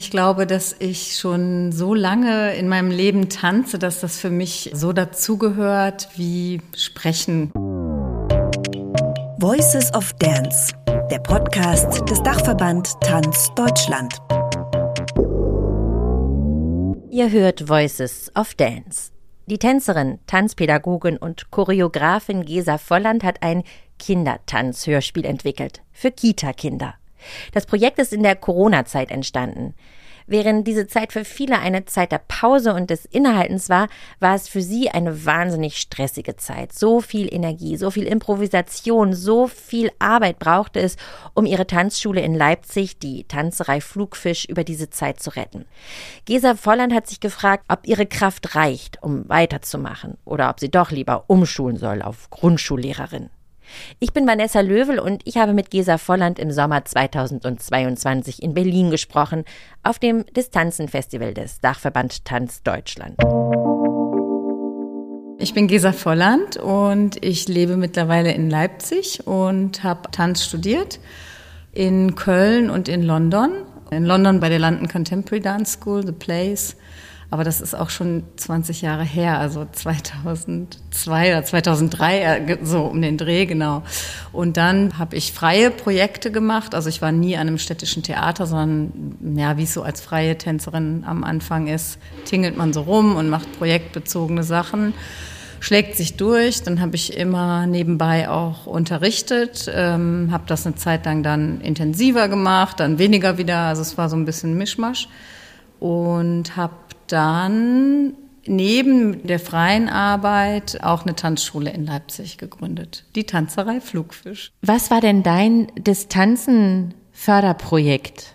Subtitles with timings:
[0.00, 4.70] Ich glaube, dass ich schon so lange in meinem Leben tanze, dass das für mich
[4.72, 7.50] so dazugehört wie Sprechen.
[9.40, 10.72] Voices of Dance,
[11.10, 14.14] der Podcast des Dachverband Tanz Deutschland.
[17.10, 19.10] Ihr hört Voices of Dance.
[19.46, 23.64] Die Tänzerin, Tanzpädagogin und Choreografin Gesa Volland hat ein
[23.98, 26.94] Kindertanzhörspiel entwickelt für Kita-Kinder.
[27.52, 29.74] Das Projekt ist in der Corona-Zeit entstanden.
[30.30, 33.88] Während diese Zeit für viele eine Zeit der Pause und des Innehaltens war,
[34.20, 36.74] war es für sie eine wahnsinnig stressige Zeit.
[36.74, 40.98] So viel Energie, so viel Improvisation, so viel Arbeit brauchte es,
[41.32, 45.64] um ihre Tanzschule in Leipzig, die Tanzerei Flugfisch, über diese Zeit zu retten.
[46.26, 50.90] Gesa Volland hat sich gefragt, ob ihre Kraft reicht, um weiterzumachen oder ob sie doch
[50.90, 53.30] lieber umschulen soll auf Grundschullehrerin.
[54.00, 58.90] Ich bin Vanessa Löwel und ich habe mit Gesa Volland im Sommer 2022 in Berlin
[58.90, 59.44] gesprochen,
[59.82, 63.16] auf dem Distanzenfestival des Dachverband Tanz Deutschland.
[65.40, 70.98] Ich bin Gesa Volland und ich lebe mittlerweile in Leipzig und habe Tanz studiert
[71.72, 73.52] in Köln und in London.
[73.90, 76.76] In London bei der London Contemporary Dance School, The Place
[77.30, 83.02] aber das ist auch schon 20 Jahre her, also 2002 oder 2003, äh, so um
[83.02, 83.82] den Dreh, genau.
[84.32, 86.74] Und dann habe ich freie Projekte gemacht.
[86.74, 90.38] Also ich war nie an einem städtischen Theater, sondern ja, wie es so als freie
[90.38, 94.94] Tänzerin am Anfang ist, tingelt man so rum und macht projektbezogene Sachen
[95.60, 96.62] schlägt sich durch.
[96.62, 102.28] Dann habe ich immer nebenbei auch unterrichtet, ähm, habe das eine Zeit lang dann intensiver
[102.28, 103.58] gemacht, dann weniger wieder.
[103.58, 105.08] Also es war so ein bisschen Mischmasch
[105.80, 106.74] und habe
[107.08, 108.14] dann
[108.46, 114.50] neben der freien Arbeit auch eine Tanzschule in Leipzig gegründet, die Tanzerei Flugfisch.
[114.62, 118.34] Was war denn dein Distanzenförderprojekt?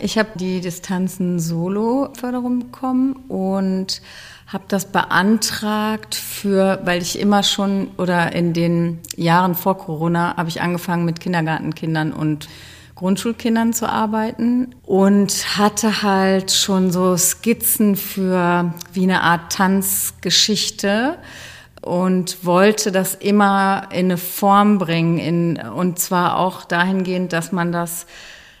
[0.00, 4.00] Ich habe die Distanzen-Solo-Förderung bekommen und
[4.46, 10.48] habe das beantragt für, weil ich immer schon oder in den Jahren vor Corona habe
[10.48, 12.48] ich angefangen mit Kindergartenkindern und
[12.94, 21.18] Grundschulkindern zu arbeiten und hatte halt schon so Skizzen für wie eine Art Tanzgeschichte
[21.80, 27.72] und wollte das immer in eine Form bringen in, und zwar auch dahingehend, dass man
[27.72, 28.06] das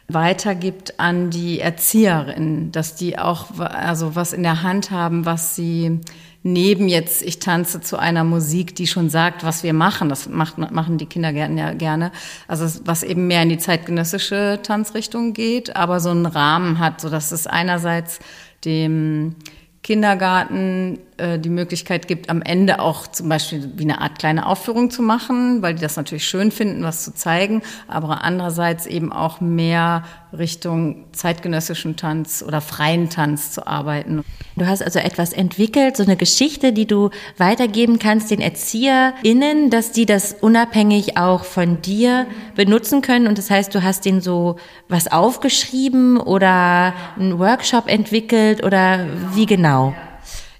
[0.08, 6.00] weitergibt an die Erzieherinnen, dass die auch also was in der Hand haben, was sie
[6.42, 10.08] neben jetzt, ich tanze zu einer Musik, die schon sagt, was wir machen.
[10.08, 12.10] Das macht, machen die Kindergärten ja gerne.
[12.48, 17.08] Also was eben mehr in die zeitgenössische Tanzrichtung geht, aber so einen Rahmen hat, so
[17.08, 18.18] dass es einerseits
[18.64, 19.36] dem
[19.82, 24.90] Kindergarten äh, die Möglichkeit gibt, am Ende auch zum Beispiel wie eine Art kleine Aufführung
[24.90, 29.40] zu machen, weil die das natürlich schön finden, was zu zeigen, aber andererseits eben auch
[29.40, 34.24] mehr Richtung zeitgenössischen Tanz oder freien Tanz zu arbeiten.
[34.56, 39.92] Du hast also etwas entwickelt, so eine Geschichte, die du weitergeben kannst den ErzieherInnen, dass
[39.92, 43.26] die das unabhängig auch von dir benutzen können.
[43.26, 44.56] Und das heißt, du hast denen so
[44.88, 49.94] was aufgeschrieben oder einen Workshop entwickelt oder wie genau?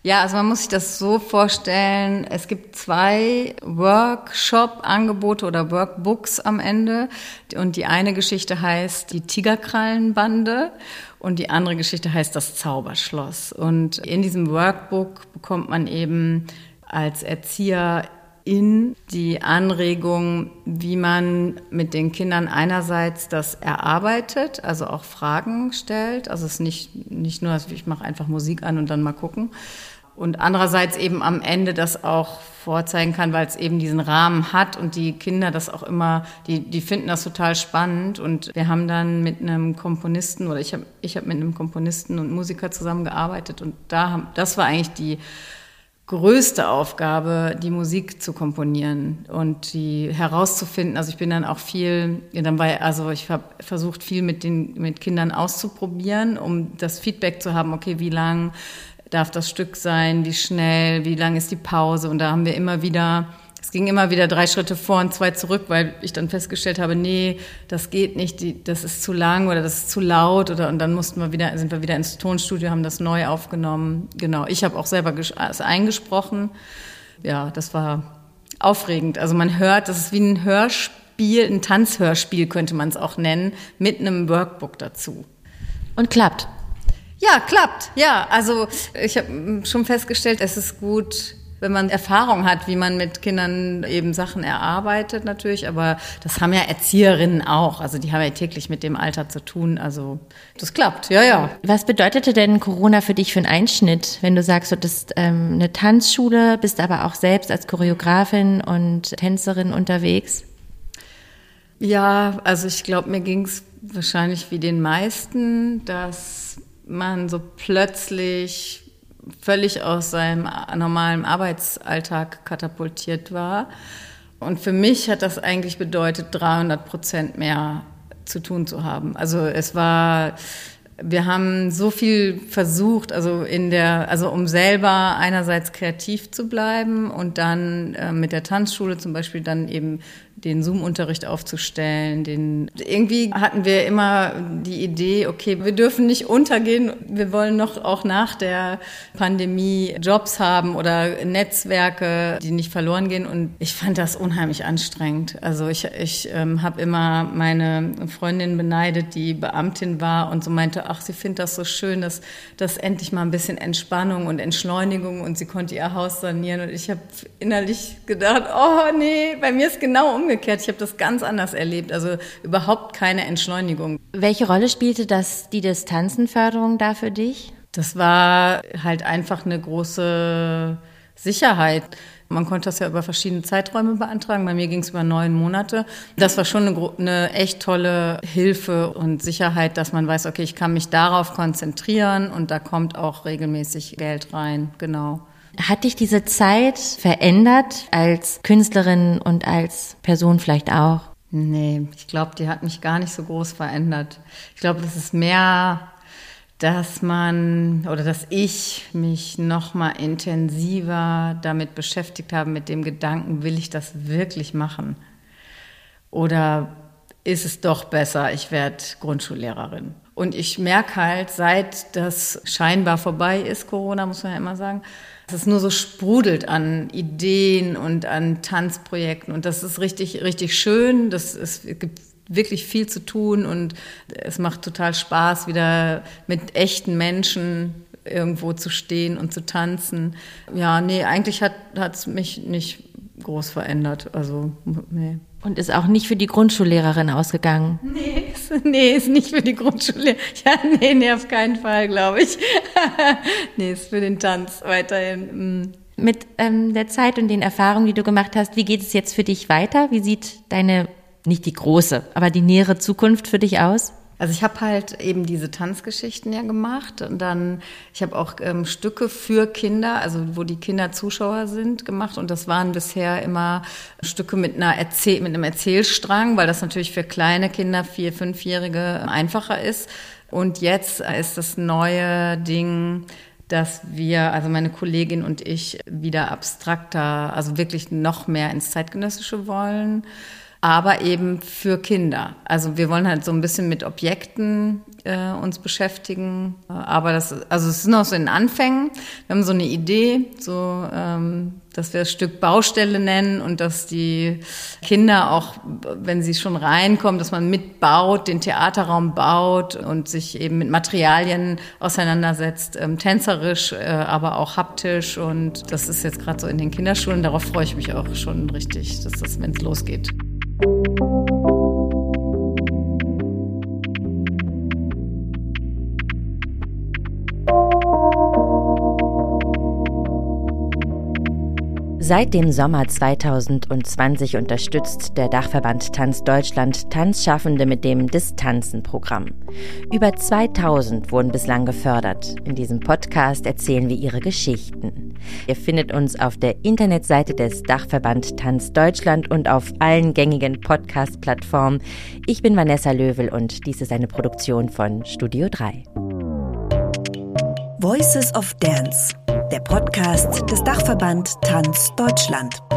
[0.04, 6.58] Ja, also man muss sich das so vorstellen, es gibt zwei Workshop-Angebote oder Workbooks am
[6.58, 7.08] Ende.
[7.54, 10.72] Und die eine Geschichte heißt die Tigerkrallenbande
[11.20, 13.52] und die andere Geschichte heißt das Zauberschloss.
[13.52, 16.48] Und in diesem Workbook bekommt man eben
[16.84, 18.08] als Erzieher
[18.44, 26.28] in die Anregung, wie man mit den Kindern einerseits das erarbeitet, also auch Fragen stellt.
[26.28, 29.50] Also es ist nicht, nicht nur, ich mache einfach Musik an und dann mal gucken,
[30.14, 34.76] und andererseits eben am Ende das auch vorzeigen kann, weil es eben diesen Rahmen hat
[34.76, 38.86] und die Kinder das auch immer, die, die finden das total spannend und wir haben
[38.86, 43.62] dann mit einem Komponisten oder ich habe ich hab mit einem Komponisten und Musiker zusammengearbeitet
[43.62, 45.18] und da haben, das war eigentlich die
[46.06, 50.98] größte Aufgabe, die Musik zu komponieren und die herauszufinden.
[50.98, 54.74] Also ich bin dann auch viel, dann war, also ich habe versucht viel mit den
[54.74, 57.72] mit Kindern auszuprobieren, um das Feedback zu haben.
[57.72, 58.52] Okay, wie lang
[59.12, 62.08] darf das Stück sein, wie schnell, wie lang ist die Pause.
[62.08, 63.28] Und da haben wir immer wieder,
[63.60, 66.96] es ging immer wieder drei Schritte vor und zwei zurück, weil ich dann festgestellt habe,
[66.96, 67.38] nee,
[67.68, 70.78] das geht nicht, die, das ist zu lang oder das ist zu laut oder und
[70.78, 74.08] dann mussten wir wieder, sind wir wieder ins Tonstudio, haben das neu aufgenommen.
[74.16, 76.50] Genau, ich habe auch selber es eingesprochen.
[77.22, 78.22] Ja, das war
[78.60, 79.18] aufregend.
[79.18, 83.52] Also man hört, das ist wie ein Hörspiel, ein Tanzhörspiel könnte man es auch nennen,
[83.78, 85.26] mit einem Workbook dazu.
[85.96, 86.48] Und klappt.
[87.22, 87.90] Ja, klappt.
[87.94, 88.66] Ja, also
[89.00, 93.84] ich habe schon festgestellt, es ist gut wenn man Erfahrung hat, wie man mit Kindern
[93.84, 95.68] eben Sachen erarbeitet natürlich.
[95.68, 97.80] Aber das haben ja Erzieherinnen auch.
[97.80, 99.78] Also die haben ja täglich mit dem Alter zu tun.
[99.78, 100.18] Also
[100.58, 101.50] das klappt, ja, ja.
[101.62, 105.52] Was bedeutete denn Corona für dich für einen Einschnitt, wenn du sagst, du bist ähm,
[105.54, 110.42] eine Tanzschule, bist aber auch selbst als Choreografin und Tänzerin unterwegs?
[111.78, 116.56] Ja, also ich glaube, mir ging es wahrscheinlich wie den meisten, dass
[116.92, 118.82] man so plötzlich
[119.40, 123.68] völlig aus seinem normalen Arbeitsalltag katapultiert war.
[124.40, 127.82] Und für mich hat das eigentlich bedeutet, 300 Prozent mehr
[128.24, 129.16] zu tun zu haben.
[129.16, 130.34] Also es war,
[131.00, 137.10] wir haben so viel versucht, also in der, also um selber einerseits kreativ zu bleiben
[137.10, 140.00] und dann äh, mit der Tanzschule zum Beispiel dann eben
[140.44, 142.24] den Zoom-Unterricht aufzustellen.
[142.24, 144.32] Den, irgendwie hatten wir immer
[144.64, 146.92] die Idee, okay, wir dürfen nicht untergehen.
[147.06, 148.80] Wir wollen noch auch nach der
[149.16, 153.26] Pandemie Jobs haben oder Netzwerke, die nicht verloren gehen.
[153.26, 155.40] Und ich fand das unheimlich anstrengend.
[155.42, 160.90] Also ich, ich ähm, habe immer meine Freundin beneidet, die Beamtin war und so meinte,
[160.90, 162.20] ach, sie findet das so schön, dass,
[162.56, 166.62] dass endlich mal ein bisschen Entspannung und Entschleunigung und sie konnte ihr Haus sanieren.
[166.62, 167.00] Und ich habe
[167.38, 170.62] innerlich gedacht, oh nee, bei mir ist genau umgekehrt umgekehrt.
[170.62, 171.92] Ich habe das ganz anders erlebt.
[171.92, 173.98] Also überhaupt keine Entschleunigung.
[174.12, 177.52] Welche Rolle spielte das die Distanzenförderung da für dich?
[177.72, 180.76] Das war halt einfach eine große
[181.14, 181.84] Sicherheit.
[182.28, 184.44] Man konnte das ja über verschiedene Zeiträume beantragen.
[184.46, 185.84] Bei mir ging es über neun Monate.
[186.16, 190.54] Das war schon eine, eine, echt tolle Hilfe und Sicherheit, dass man weiß, okay, ich
[190.54, 194.70] kann mich darauf konzentrieren und da kommt auch regelmäßig Geld rein.
[194.78, 195.20] Genau.
[195.60, 201.00] Hat dich diese Zeit verändert als Künstlerin und als Person vielleicht auch?
[201.30, 204.20] Nee, ich glaube, die hat mich gar nicht so groß verändert.
[204.54, 205.92] Ich glaube, das ist mehr,
[206.58, 213.42] dass man oder dass ich mich noch mal intensiver damit beschäftigt habe mit dem Gedanken,
[213.42, 214.96] will ich das wirklich machen?
[216.10, 216.76] Oder
[217.24, 219.94] ist es doch besser, ich werde Grundschullehrerin?
[220.22, 224.82] Und ich merke halt, seit das scheinbar vorbei ist, Corona, muss man ja immer sagen,
[225.26, 229.34] dass es nur so sprudelt an Ideen und an Tanzprojekten.
[229.34, 231.10] Und das ist richtig, richtig schön.
[231.10, 233.74] Das ist, es gibt wirklich viel zu tun und
[234.14, 237.74] es macht total Spaß, wieder mit echten Menschen
[238.04, 240.14] irgendwo zu stehen und zu tanzen.
[240.54, 241.52] Ja, nee, eigentlich hat
[241.92, 242.84] es mich nicht
[243.24, 244.10] groß verändert.
[244.14, 244.52] Also,
[244.88, 245.18] nee.
[245.42, 247.80] Und ist auch nicht für die Grundschullehrerin ausgegangen?
[247.82, 248.11] Nee,
[248.64, 250.20] nee, ist nicht für die Grundschullehrerin.
[250.44, 252.38] Ja, nee, nee, auf keinen Fall, glaube ich.
[253.56, 255.60] nee, ist für den Tanz weiterhin.
[255.60, 255.72] Mm.
[255.96, 259.14] Mit ähm, der Zeit und den Erfahrungen, die du gemacht hast, wie geht es jetzt
[259.14, 259.90] für dich weiter?
[259.90, 260.88] Wie sieht deine,
[261.26, 263.92] nicht die große, aber die nähere Zukunft für dich aus?
[264.22, 267.60] Also ich habe halt eben diese Tanzgeschichten ja gemacht und dann,
[267.92, 272.30] ich habe auch ähm, Stücke für Kinder, also wo die Kinder Zuschauer sind, gemacht und
[272.30, 273.62] das waren bisher immer
[274.00, 279.08] Stücke mit, einer Erzähl mit einem Erzählstrang, weil das natürlich für kleine Kinder, vier-, fünfjährige
[279.08, 279.90] einfacher ist.
[280.30, 283.06] Und jetzt ist das neue Ding,
[283.48, 289.48] dass wir, also meine Kollegin und ich, wieder abstrakter, also wirklich noch mehr ins Zeitgenössische
[289.48, 290.04] wollen
[290.62, 292.36] aber eben für Kinder.
[292.44, 297.68] Also wir wollen halt so ein bisschen mit Objekten äh, uns beschäftigen, aber das, also
[297.68, 298.92] es ist noch so in Anfängen.
[299.26, 303.86] Wir haben so eine Idee, so ähm, dass wir das Stück Baustelle nennen und dass
[303.86, 304.38] die
[304.82, 305.56] Kinder auch,
[305.96, 311.58] wenn sie schon reinkommen, dass man mitbaut, den Theaterraum baut und sich eben mit Materialien
[311.80, 315.18] auseinandersetzt, ähm, tänzerisch, äh, aber auch haptisch.
[315.18, 317.24] Und das ist jetzt gerade so in den Kinderschulen.
[317.24, 320.12] Darauf freue ich mich auch schon richtig, dass das, wenn es losgeht.
[320.62, 321.21] Thank you.
[332.12, 339.28] Seit dem Sommer 2020 unterstützt der Dachverband Tanz Deutschland Tanzschaffende mit dem Distanzen-Programm.
[339.90, 342.34] Über 2000 wurden bislang gefördert.
[342.44, 345.14] In diesem Podcast erzählen wir ihre Geschichten.
[345.46, 351.82] Ihr findet uns auf der Internetseite des Dachverband Tanz Deutschland und auf allen gängigen Podcast-Plattformen.
[352.26, 355.84] Ich bin Vanessa Löwel und dies ist eine Produktion von Studio 3.
[357.80, 359.14] Voices of Dance
[359.52, 362.71] der Podcast des Dachverband Tanz Deutschland.